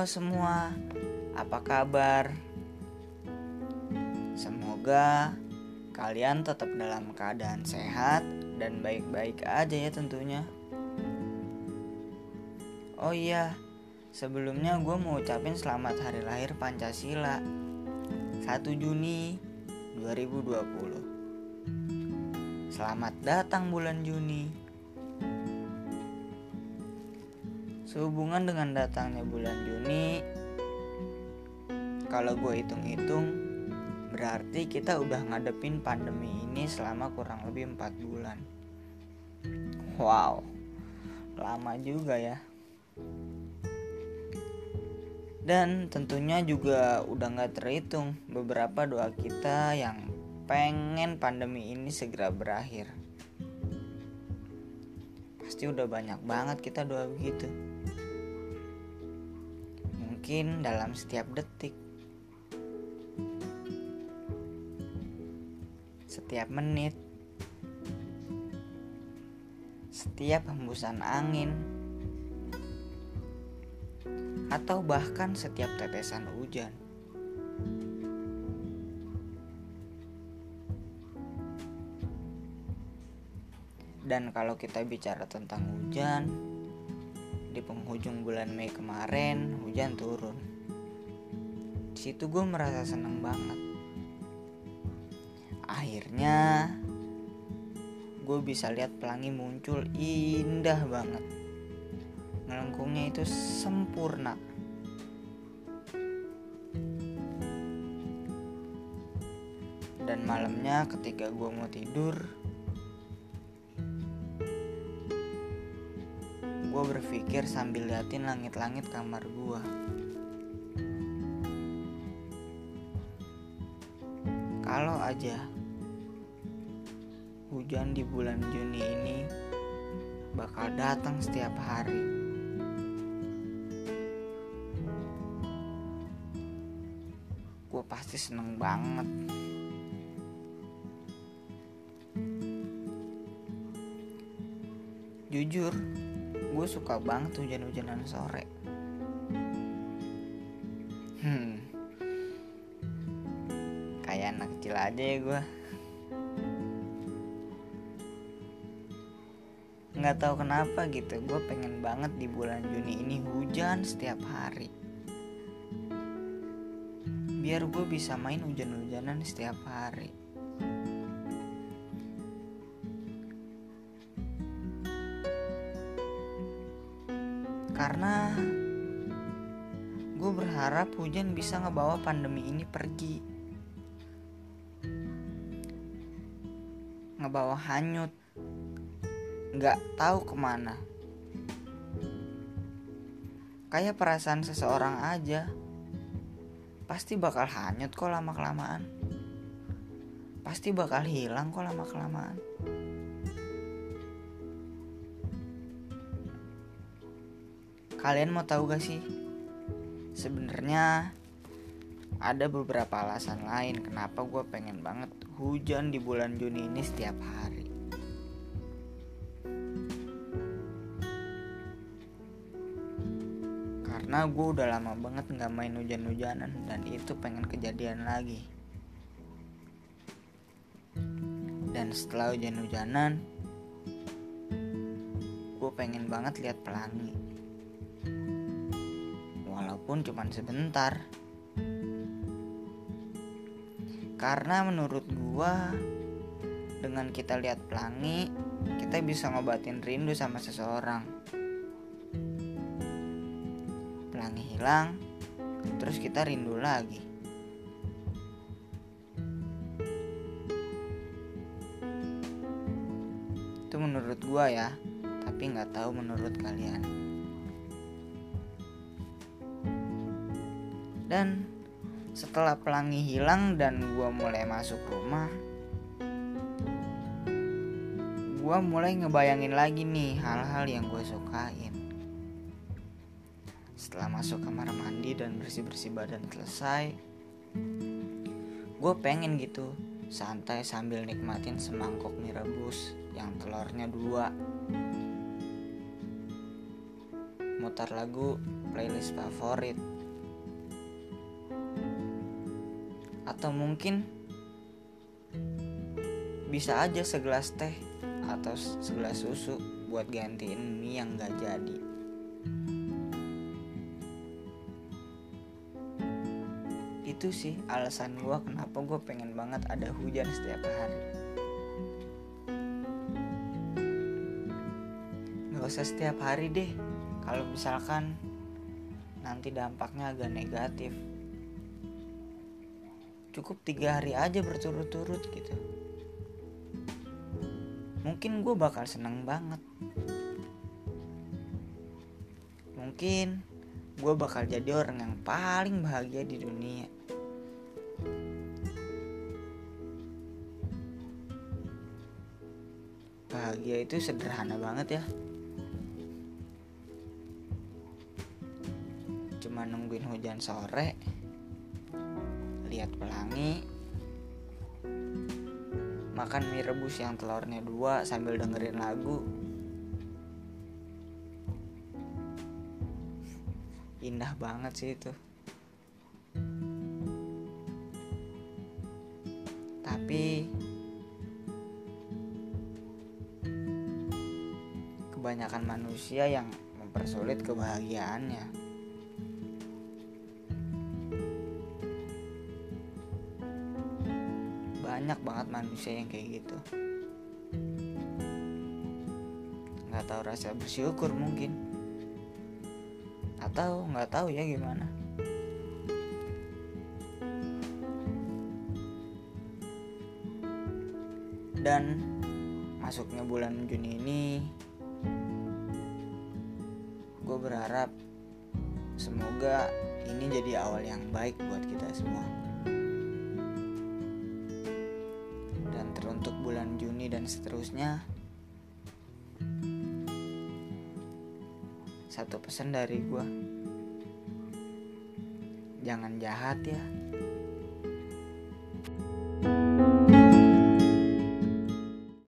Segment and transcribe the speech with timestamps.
[0.00, 0.72] Halo semua,
[1.36, 2.32] apa kabar?
[4.32, 5.36] Semoga
[5.92, 8.24] kalian tetap dalam keadaan sehat
[8.56, 10.48] dan baik-baik aja ya tentunya.
[12.96, 13.52] Oh iya,
[14.08, 17.44] sebelumnya gue mau ucapin selamat hari lahir Pancasila
[18.40, 19.36] 1 Juni
[20.00, 24.69] 2020 Selamat datang bulan Juni
[27.90, 30.22] Sehubungan dengan datangnya bulan Juni,
[32.06, 33.26] kalau gue hitung-hitung,
[34.14, 38.38] berarti kita udah ngadepin pandemi ini selama kurang lebih 4 bulan.
[39.98, 40.46] Wow,
[41.34, 42.38] lama juga ya.
[45.42, 50.06] Dan tentunya juga udah gak terhitung beberapa doa kita yang
[50.46, 52.86] pengen pandemi ini segera berakhir.
[55.42, 57.69] Pasti udah banyak banget kita doa begitu
[60.20, 61.72] mungkin dalam setiap detik,
[66.04, 66.92] setiap menit,
[69.88, 71.56] setiap hembusan angin,
[74.52, 76.76] atau bahkan setiap tetesan hujan.
[84.04, 86.49] Dan kalau kita bicara tentang hujan,
[87.50, 90.38] di penghujung bulan Mei kemarin hujan turun.
[91.90, 93.58] Di situ gue merasa seneng banget.
[95.66, 96.70] Akhirnya
[98.22, 101.24] gue bisa lihat pelangi muncul indah banget.
[102.46, 104.38] Ngelengkungnya itu sempurna.
[110.06, 112.14] Dan malamnya ketika gue mau tidur,
[116.80, 119.60] Gue berpikir sambil liatin langit-langit kamar gue.
[124.64, 125.44] Kalau aja
[127.52, 129.18] hujan di bulan Juni ini
[130.32, 132.00] bakal datang setiap hari.
[137.68, 139.08] Gue pasti seneng banget.
[145.28, 145.76] Jujur,
[146.60, 148.44] gue suka banget hujan-hujanan sore.
[151.24, 151.56] Hmm.
[154.04, 155.42] Kayak anak kecil aja ya gue.
[159.96, 164.68] Nggak tahu kenapa gitu gue pengen banget di bulan Juni ini hujan setiap hari.
[167.40, 170.12] Biar gue bisa main hujan-hujanan setiap hari
[177.80, 178.36] karena
[180.20, 183.16] gue berharap hujan bisa ngebawa pandemi ini pergi.
[187.16, 188.12] Ngebawa hanyut.
[189.56, 190.76] Nggak tahu ke mana.
[193.72, 195.48] Kayak perasaan seseorang aja.
[196.84, 198.84] Pasti bakal hanyut kok lama kelamaan
[200.40, 202.36] pasti bakal hilang kok lama kelamaan
[208.00, 208.96] Kalian mau tahu gak sih?
[210.16, 211.12] Sebenarnya
[212.16, 217.68] ada beberapa alasan lain kenapa gue pengen banget hujan di bulan Juni ini setiap hari.
[223.84, 228.48] Karena gue udah lama banget nggak main hujan-hujanan dan itu pengen kejadian lagi.
[231.76, 233.20] Dan setelah hujan-hujanan,
[235.60, 237.39] gue pengen banget lihat pelangi
[239.90, 241.02] walaupun cuma sebentar.
[244.14, 245.74] Karena menurut gua
[246.78, 248.30] dengan kita lihat pelangi,
[248.78, 251.02] kita bisa ngobatin rindu sama seseorang.
[254.14, 254.94] Pelangi hilang,
[255.82, 257.02] terus kita rindu lagi.
[263.66, 264.70] Itu menurut gua ya,
[265.26, 267.09] tapi nggak tahu menurut kalian.
[271.10, 271.42] Dan
[272.14, 275.26] setelah pelangi hilang dan gue mulai masuk rumah,
[278.38, 281.74] gue mulai ngebayangin lagi nih hal-hal yang gue sukain.
[283.74, 286.94] Setelah masuk kamar mandi dan bersih-bersih badan selesai,
[288.78, 289.74] gue pengen gitu
[290.10, 294.30] santai sambil nikmatin semangkok mie rebus yang telurnya dua
[297.62, 298.40] mutar lagu
[298.72, 299.78] playlist favorit
[303.30, 304.02] atau mungkin
[306.50, 307.78] bisa aja segelas teh
[308.26, 309.54] atau segelas susu
[309.86, 311.78] buat gantiin mie yang gak jadi.
[317.06, 321.00] Itu sih alasan gue kenapa gue pengen banget ada hujan setiap hari.
[325.54, 326.70] Gak usah setiap hari deh.
[327.22, 328.18] Kalau misalkan
[329.22, 330.90] nanti dampaknya agak negatif
[333.30, 335.54] cukup tiga hari aja berturut-turut gitu.
[338.02, 339.62] Mungkin gue bakal seneng banget.
[342.74, 343.44] Mungkin
[344.00, 346.88] gue bakal jadi orang yang paling bahagia di dunia.
[353.30, 355.02] Bahagia itu sederhana banget ya.
[359.38, 361.19] Cuma nungguin hujan sore
[362.80, 363.60] lihat pelangi.
[366.16, 369.20] Makan mie rebus yang telurnya dua sambil dengerin lagu.
[374.00, 375.12] Indah banget sih itu.
[379.84, 380.48] Tapi
[385.12, 386.48] kebanyakan manusia yang
[386.80, 388.69] mempersulit kebahagiaannya.
[395.00, 396.56] Banyak banget manusia yang kayak gitu.
[399.88, 401.56] Nggak tahu rasa bersyukur mungkin.
[403.40, 404.84] Atau nggak tahu ya gimana.
[411.56, 412.04] Dan
[412.76, 414.22] masuknya bulan Juni ini
[417.24, 417.88] gue berharap
[419.00, 419.72] semoga
[420.04, 422.39] ini jadi awal yang baik buat kita semua
[427.10, 428.06] dan seterusnya.
[432.06, 433.26] Satu pesan dari gue
[435.80, 436.82] jangan jahat ya